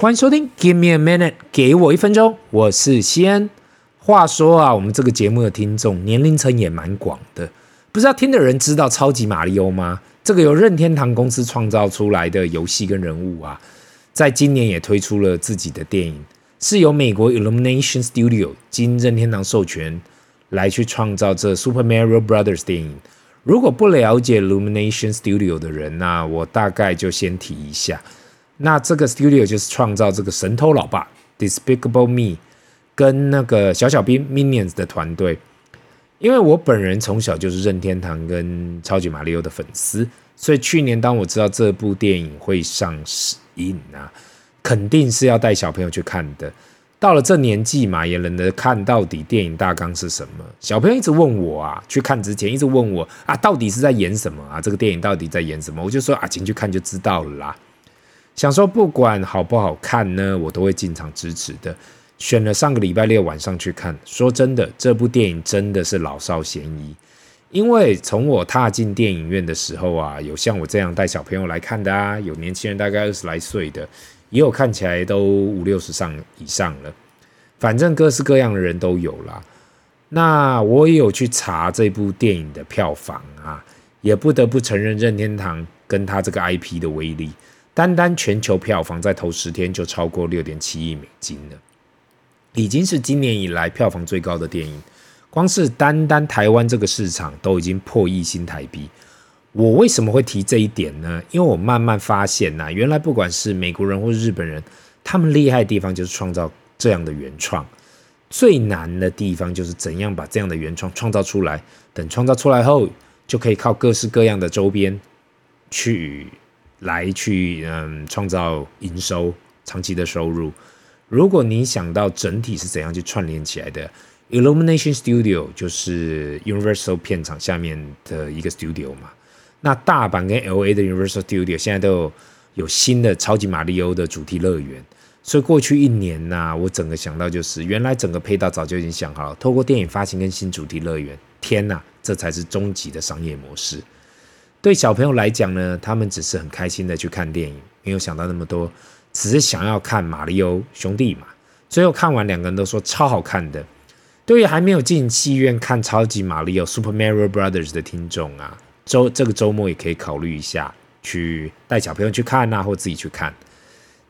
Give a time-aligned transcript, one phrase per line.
[0.00, 3.50] 欢迎收听，Give me a minute，给我一分钟，我是西安。
[3.98, 7.50] 话说啊，我们这个节目的听众年龄层也蛮广的，
[7.92, 10.00] 不知道听的人知道超级玛利欧吗？
[10.24, 13.60] 这个由任天堂公司创造出来的游戏跟人物啊，
[14.14, 16.24] 在今年也推出了自己的电影，
[16.58, 20.00] 是由美国 Illumination Studio 经任天堂授权
[20.48, 22.96] 来去创造这 Super Mario Brothers 电影。
[23.44, 28.00] 如果不了解 Illumination Studio 的人呢、我大概就先提一下。
[28.62, 32.36] 那这个 studio 就是创造这个神偷老爸 Despicable Me
[32.94, 35.38] 跟那个小小兵 Minions 的团队。
[36.18, 40.06] 因为我本人从小就是任天堂跟超级马里奥的粉丝，
[40.36, 42.94] 所以去年当我知道这部电影会上
[43.54, 44.12] 映啊，
[44.62, 46.52] 肯定是要带小朋友去看的。
[46.98, 50.44] 到了这年纪嘛，也懒得看到底电影大纲是什么。
[50.60, 54.60] 小朋友一直问我啊，去看之前一直问我啊，到底是在演什么啊？
[54.60, 55.82] 这个电影到底在演什么？
[55.82, 57.56] 我就说啊，进去看就知道了啦。
[58.40, 61.76] 想说不管好不好看呢，我都会进场支持的。
[62.16, 63.94] 选了上个礼拜六晚上去看。
[64.06, 66.96] 说真的，这部电影真的是老少咸宜。
[67.50, 73.86] 因为从我踏进电影院的时候啊，有像我这样带小朋友来看的啊，有年轻人大概二十来岁的，
[74.30, 76.90] 也有看起来都五六十上以上了。
[77.58, 79.42] 反正各式各样的人都有啦。
[80.08, 83.62] 那我也有去查这部电影的票房啊，
[84.00, 87.30] 也不得不承认任天堂跟他这个 IP 的威力。
[87.80, 91.56] 单单全球票房在头十天就超过六点七亿美金了，
[92.52, 94.82] 已经是今年以来票房最高的电影。
[95.30, 98.86] 光是单单台湾这个市场都已经破亿新台币。
[99.52, 101.22] 我为什么会提这一点呢？
[101.30, 104.62] 因为我慢慢发现呐，原来不管是美国人或日本人，
[105.02, 107.66] 他们厉害的地方就是创造这样的原创，
[108.28, 111.62] 最难的地方就是怎样把这样的原创创造出来。
[111.94, 112.86] 等创造出来后，
[113.26, 115.00] 就可以靠各式各样的周边
[115.70, 116.26] 去。
[116.80, 119.32] 来去嗯，创造营收、
[119.64, 120.52] 长期的收入。
[121.08, 123.90] 如果你想到整体是怎样去串联起来的
[124.30, 129.10] ，Illumination Studio 就是 Universal 片场下面的一个 studio 嘛。
[129.60, 132.10] 那大阪跟 LA 的 Universal Studio 现在都
[132.54, 134.82] 有新的超级玛利欧的主题乐园，
[135.22, 143.82] 所以过去一年呢、我整个想到就是，原来整个配套早就已经想好了，透过电影发行跟新主题乐园，天呐，这才是终极的商业模式。
[144.62, 148.70] 对小朋友来讲呢，他们只是很开心的去看电影，没有想到那么多，
[149.10, 151.26] 只是想要看马里欧兄弟嘛。
[151.70, 153.64] 最后看完，两个人都说超好看的。
[154.26, 163.34] 对于还没有进戏院看超级马里奥 Super Mario Brothers 的听众啊，周这个周末也可以考虑一下，去带小朋友去看啊，或自己去看。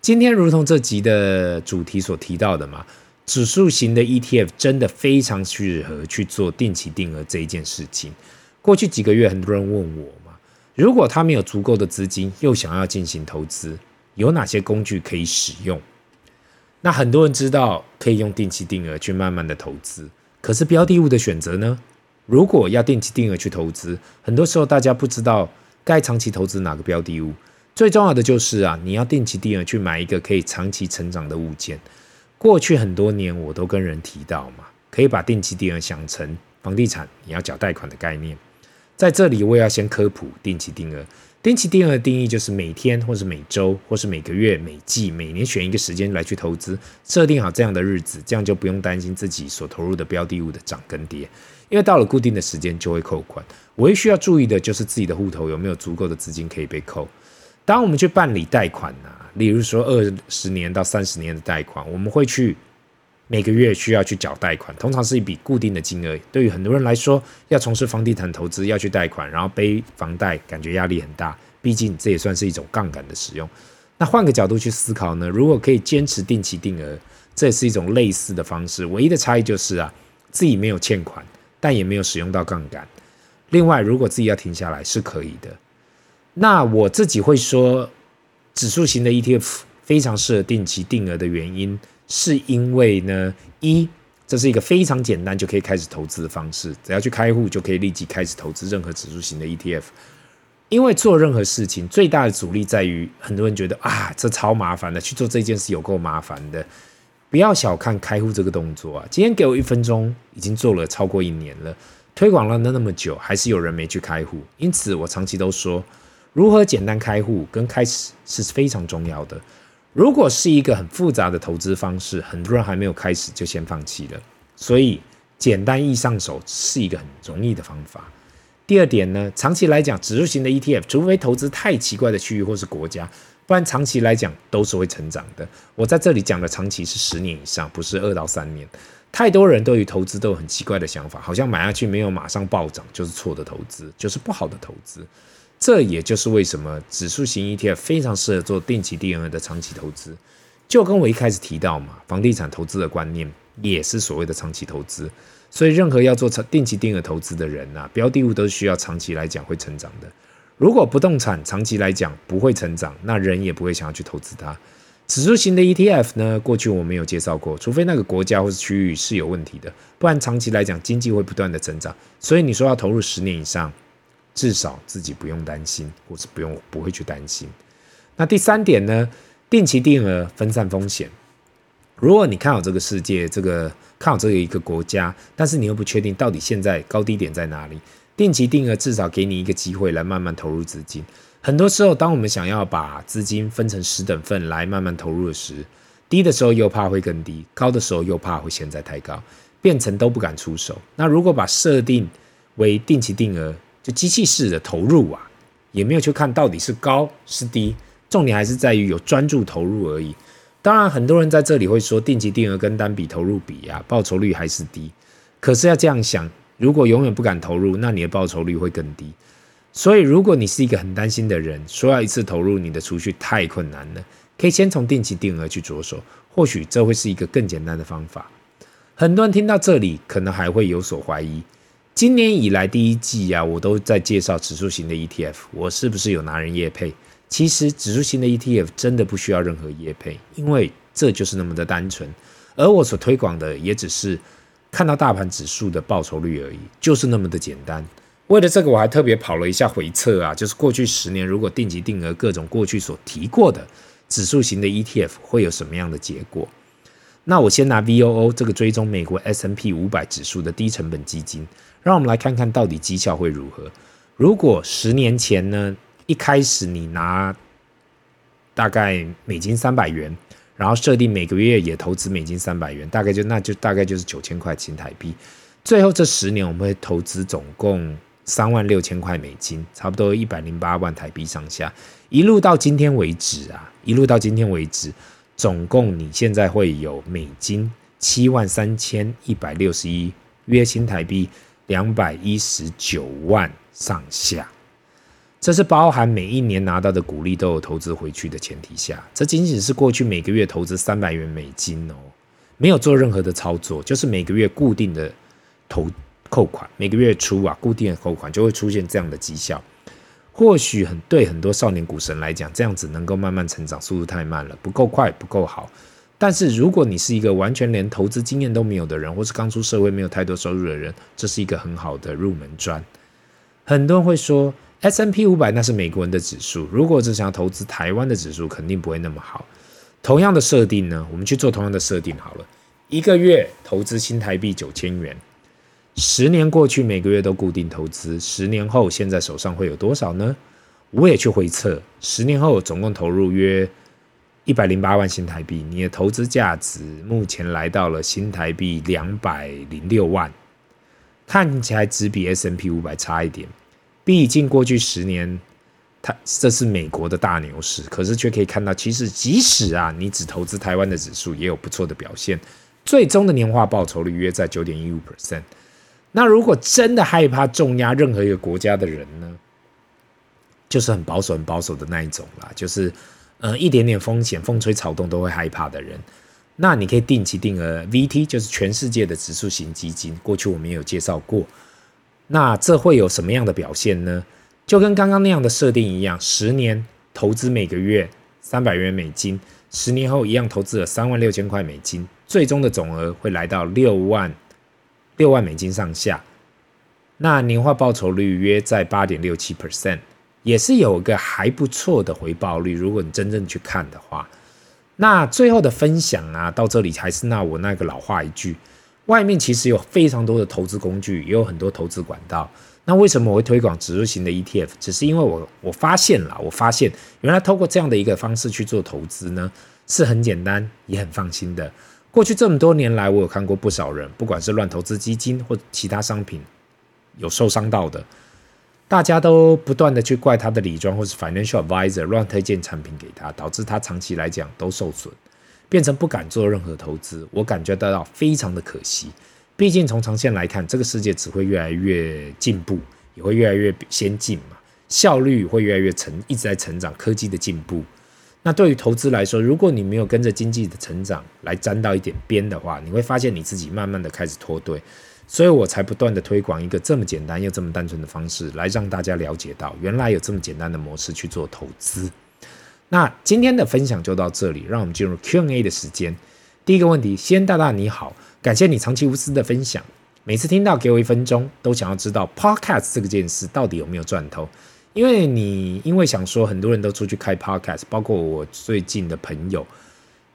[0.02, 2.84] 今天如同这集的主题所提到的嘛，
[3.24, 8.12] 指数型的 ETF 真的非常适合去做定期定额这一件事情。
[8.60, 10.08] 过去几个月，很多人问我。
[10.80, 13.78] 如果他没有足够的资金，又想要进行投资，
[14.14, 15.78] 有哪些工具可以使用？
[16.80, 20.08] 那很多人知道可以用定期定额去慢慢的投资，
[20.40, 21.78] 可是标的物的选择呢？
[22.24, 25.46] 如果要定期定额去投资，很多时候大家不知道
[25.84, 27.34] 该长期投资哪个标的物。
[27.74, 31.78] 最重要的就是啊，你要定期定额去买一个可以长期成长的物件。
[32.38, 38.34] 过去很多年我都跟人提到嘛，可以把定期定额想成房地产你要缴贷款的概念。
[39.00, 41.02] 在这里，我也要先科普定期定额。
[41.42, 51.20] 定期定额的定义就是每天，或是每周，或是每个月、每季、每年选一个时间来去投资，设定好这样的日子，这样就不用担心自己所投入的标的物的涨跟跌，
[51.70, 53.42] 因为到了固定的时间就会扣款。
[53.76, 57.08] 唯一需要注意的就是自己的户头有没有足够的资金可以被扣。
[57.64, 62.54] 当我们去办理贷款啊，例如说二十年到三十年的贷款，我们会去。
[63.32, 66.18] 每个月需要去缴贷款，通常是一笔固定的金额。
[66.32, 71.38] 对于很多人来说，要从事房地产投资，要去贷款，然后背房贷，感觉压力很大。
[71.62, 73.48] 毕竟这也算是一种杠杆的使用。
[73.98, 75.28] 那换个角度去思考呢？
[75.28, 76.98] 如果可以坚持定期定额，
[77.36, 78.84] 这也是一种类似的方式。
[78.86, 79.94] 唯一的差异就是啊，
[80.32, 81.24] 自己没有欠款，
[81.60, 82.84] 但也没有使用到杠杆。
[83.50, 85.56] 另外，如果自己要停下来是可以的。
[86.34, 87.88] 那我自己会说，
[88.54, 91.78] 指数型的 ETF 非常适合定期定额的原因。
[92.10, 93.88] 是因为呢，一，
[94.26, 99.84] 这是一个非常简单就可以开始投资的方式，只要去开户就可以立即开始投资任何指数型的 ETF。
[100.68, 106.64] 因为做任何事情最大的阻力在于，很多人觉得啊，这超麻烦的，去做这件事有够麻烦的。
[107.28, 109.06] 不要小看开户这个动作啊！
[109.08, 111.76] 今天给我一分钟，已经做了超过一年了，
[112.12, 114.38] 推广了那那么久，还是有人没去开户。
[114.58, 115.82] 因此，我长期都说，
[116.32, 119.40] 如何简单开户跟开始是非常重要的。
[119.92, 124.20] 如果是一个很复杂的投资方式，很多人还没有开始就先放弃了。
[124.54, 125.00] 所以
[125.36, 128.04] 简单易上手是一个很容易的方法。
[128.66, 133.10] 第二点呢，长期来讲，指数型的 ETF，除非投资太奇怪的区域或是国家，
[133.46, 135.48] 不然长期来讲都是会成长的。
[135.74, 138.68] 我在这里讲的长期是十年以上，不是二到三年。
[139.10, 145.04] 太多人对于投资都有很奇怪的想法，好像买下去没有马上暴涨就是错的投资，就是不好的投资。
[145.60, 150.16] 这也就是为什么指数型 ETF 非常适合做定期定额的长期投资。
[150.66, 153.30] 就跟我一开始提到嘛，房地产投资的观念
[153.60, 155.10] 也是所谓的长期投资。
[155.50, 160.10] 所以，任何要做定期定额投资的人呐、啊，标的物都是需要长期来讲会成长的。
[160.56, 164.56] 如果不动产长期来讲不会成长，那人也不会想要去投资它。
[165.08, 171.94] 指数型的 ETF 呢，过去我没有介绍过，除非那个国家或是区域是有问题的，不然长期来讲经济会不断的增长。
[172.18, 173.70] 所以你说要投入十年以上，
[174.34, 177.48] 至少自己不用担心，或是不用不会去担心。
[178.16, 179.08] 那第三点呢，
[179.48, 181.10] 定期定额分散风险。
[181.96, 187.78] 如果你看好这个世界，这个看好这个一个国家，但是你又不确定到底现在高低点在哪里，
[188.16, 191.04] 定期定额至少给你一个机会来慢慢投入资金。
[191.42, 195.64] 很多时候，当我们想要把资金分成十等份来慢慢投入时，
[196.08, 199.22] 低的时候又怕会更低，高的时候又怕会现在太高，
[199.62, 200.76] 变成都不敢出手。
[200.96, 202.08] 那如果把设定
[202.56, 205.20] 为定期定额，就机器式的投入啊，
[205.72, 207.74] 也没有去看到底是高是低，
[208.08, 210.14] 重点还是在于有专注投入而已。
[210.62, 214.90] 当然，很多人在这里会说，定期定额跟单笔投入比啊，报酬率还是低。
[215.40, 216.28] 可是要这样想，
[216.58, 219.10] 如果永远不敢投入，那你的报酬率会更低。
[219.72, 224.04] 所以，如果你是一个很担心的人，说要一次投入你的储蓄太困难了，
[224.36, 225.98] 可以先从定期定额去着手，
[226.28, 228.30] 或许这会是一个更简单的方法。
[228.94, 231.42] 很多人听到这里，可能还会有所怀疑。
[231.94, 236.94] 今年以来第一季啊，我都在介绍指数型的 ETF，我是不是有拿人业配？
[237.28, 242.08] 其实指数型的 ETF 真的不需要任何业配，因为这就是那么的单纯。
[242.56, 244.18] 而我所推广的也只是
[244.70, 247.84] 看到大盘指数的报酬率而已，就是那么的简单。
[248.28, 253.66] 为了这个，我还特别跑了一下回测啊，就是过去十年，如果定级定额各种过去所提过的
[254.08, 256.48] 指数型的 ETF 会有什么样的结果？
[257.30, 261.46] 那我先拿 VOO 这个追踪美国 S&P 五百指数的低成本基金，
[261.80, 263.70] 让我们来看看到底绩效会如何。
[264.16, 267.32] 如果十年前呢，一开始你拿
[268.52, 270.12] 大概美金三百元，
[270.56, 275.14] 然后设定每个月也投资美金三百元，大概就那就大概就是九千块新台币。
[275.62, 277.96] 最后这十年我们会投资总共。
[278.26, 281.72] 三万六千块美金，差不多一百零八万台币上下，
[282.10, 284.92] 一路到今天为止啊，一路到今天为止，
[285.40, 290.12] 总共你现在会有美金七万三千一百六十一，
[290.44, 291.26] 约新台币
[291.68, 294.46] 两百一十九万上下。
[295.40, 301.94] 这是包含每一年拿到的股利都有投资回去的前提下，这仅仅是过去每个月投资三百元美金哦，
[302.58, 305.10] 没有做任何的操作，就是每个月固定的
[305.70, 305.88] 投。
[306.28, 309.60] 扣款每个月初啊，固定的扣款就会出现这样的绩效。
[310.32, 315.70] 或许很对很多少年股神来讲，这样子能够慢慢成长，速度太慢了，不够快，不够好。
[316.16, 322.82] 但是如果你是一个完全连投资经验都没有的人，或是刚出社会没有太多收入的人，这是一个很好的入门砖。
[323.64, 329.44] 很多人会说，S M P 五百那是美国人的指数，如果只想要投资台湾的指数，肯定不会那么好。
[330.02, 332.46] 同样的设定呢，我们去做同样的设定好了，
[332.88, 335.16] 一个月投资新台币九千元。
[335.96, 338.18] 十年过去，每个月都固定投资。
[338.18, 340.34] 十年后，现在手上会有多少呢？
[340.92, 343.68] 我也去回测，十年后总共投入约
[344.44, 345.64] 一百零八万新台币。
[345.68, 350.32] 你的投资价值目前来到了新台币两百零六万，
[351.26, 353.46] 看起来只比 S&P 五百差一点。
[354.02, 355.38] 毕竟过去十年，
[356.00, 362.40] 它这是美国的大牛市，可是却可以看到，其实即使啊，你只投资台湾的指数，也有不错的表现。
[362.84, 365.42] 最终的年化报酬率约在九点一五 percent。
[366.12, 369.38] 那如果真的害怕重压任何一个国家的人呢，
[370.68, 372.92] 就是很保守、很保守的那一种啦，就是
[373.38, 375.96] 呃一点点风险、风吹草动都会害怕的人，
[376.56, 380.18] 那你可以定期定额 VT，就是全世界的指数型基金。
[380.22, 381.46] 过去我们也有介绍过，
[382.26, 384.24] 那这会有什么样的表现呢？
[384.66, 389.38] 就跟刚刚那样的设定一样，十年投资每个月三百元美金，
[389.70, 394.34] 十年后一样投资了三万六千块美金，最终的总额会来到六万。
[395.20, 396.24] 六万美金上下，
[397.18, 399.98] 那年化报酬率约在八点六七 percent，
[400.44, 402.74] 也是有个还不错的回报率。
[402.74, 404.26] 如果你真正去看的话，
[404.96, 408.56] 那最后的分享啊，到这里还是那我那个老话一句：
[409.06, 412.50] 外面其实有非常多的投资工具，也有很多投资管道。
[412.86, 414.70] 那为什么我会推广指数型的 ETF？
[414.80, 419.52] 只是因为我我发现了，我发现原来透过这样的一个方式去做投资呢，
[419.86, 421.70] 是很简单也很放心的。
[422.10, 426.40] 过去这么多年来，我有看过不少人，不管是乱投资基金或其他商品，
[427.18, 428.04] 有受伤到的。
[428.88, 435.08] 大家都不断的去怪他的理专或是 financial advisor 乱推荐产品给他，导致他长期来讲都受损，
[435.68, 437.24] 变成不敢做任何投资。
[437.30, 439.12] 我感觉得到非常的可惜。
[439.56, 442.80] 毕竟从长线来看，这个世界只会越来越进步，
[443.14, 447.84] 也会越来越先进嘛，效率会越来越成，一直在成长，科技的进步。
[448.42, 454.82] 那对于投资来说，如果你没有跟着经济的成长来沾到一点边的话，你会发现你自己慢慢的开始脱队。
[455.26, 462.10] 所以我才不断的推广一个这么简单又这么单纯的方式，来让大家了解到，原来有这么简单的模式去做投资。
[462.88, 466.16] 那今天的分享就到这里，让我们进入 Q&A 的时间。
[466.64, 469.84] 第一个问题，先大大你好，感谢你长期无私的分享。
[470.24, 474.48] 每次听到给我一分钟，都想要知道 Podcast 这个件事到底有没有赚头？
[474.92, 479.66] 因为你因为想说很多人都出去开 Podcast，包括我最近的朋友。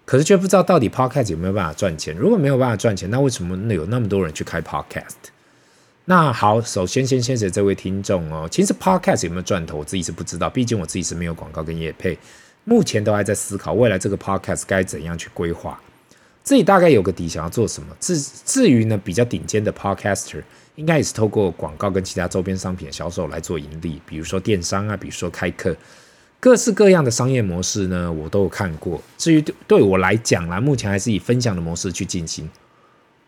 [0.06, 2.16] 可是却不知道到底 Podcast 有没有办法赚钱。
[2.16, 5.16] 如果没有办法赚钱，那为什么有那么多人去开 Podcast？
[6.06, 8.48] 那好，首先先谢谢这位听众哦。
[8.52, 12.16] 其实 Podcast 有没有赚头，我自己是不知道，毕竟我自己是没有广告跟业配，
[12.66, 15.82] 目前都还在思考未来这个 Podcast 该怎样去规划。
[16.44, 17.90] 自己大概有个底，想要做什么。
[18.00, 20.44] 至至于呢，比较顶尖的 Podcaster，
[20.76, 25.76] 应该也是透过广告跟其他周边商品的销售来做盈利，比如说电商啊，比如说开课。
[26.40, 29.02] 各式各样的商业模式呢，我都有看过。
[29.18, 32.48] 至于对对我来讲啦，目前还是以分享的模式去进行，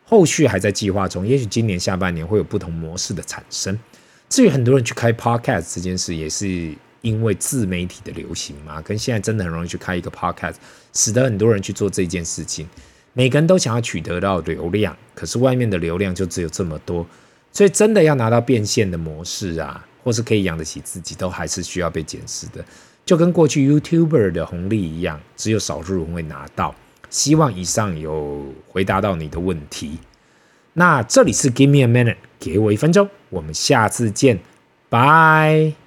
[0.03, 1.25] 后续还在计划中。
[1.25, 3.79] 也许今年下半年会有不同模式的产生。
[4.29, 10.55] 至于很多人去开 Podcast 这件事，也是因为自媒体的流行嘛，跟现在真的很容易去开一个 Podcast，
[10.93, 12.67] 使得很多人去做这件事情。
[13.13, 17.07] 每个人都想要取得到流量，可是外面的流量就只有这么多，
[17.51, 22.63] 所以真的要拿到变现的模式啊，或是可以养得起自己，都还是需要被检视的。
[23.05, 26.75] 就跟过去 YouTuber 的红利一样，只有少数人会拿到。
[27.09, 29.97] 希望以上有回答到你的问题。
[30.73, 34.39] 那这里是 Give me a minute，给我一分钟，我们下次见，
[34.89, 35.86] 拜。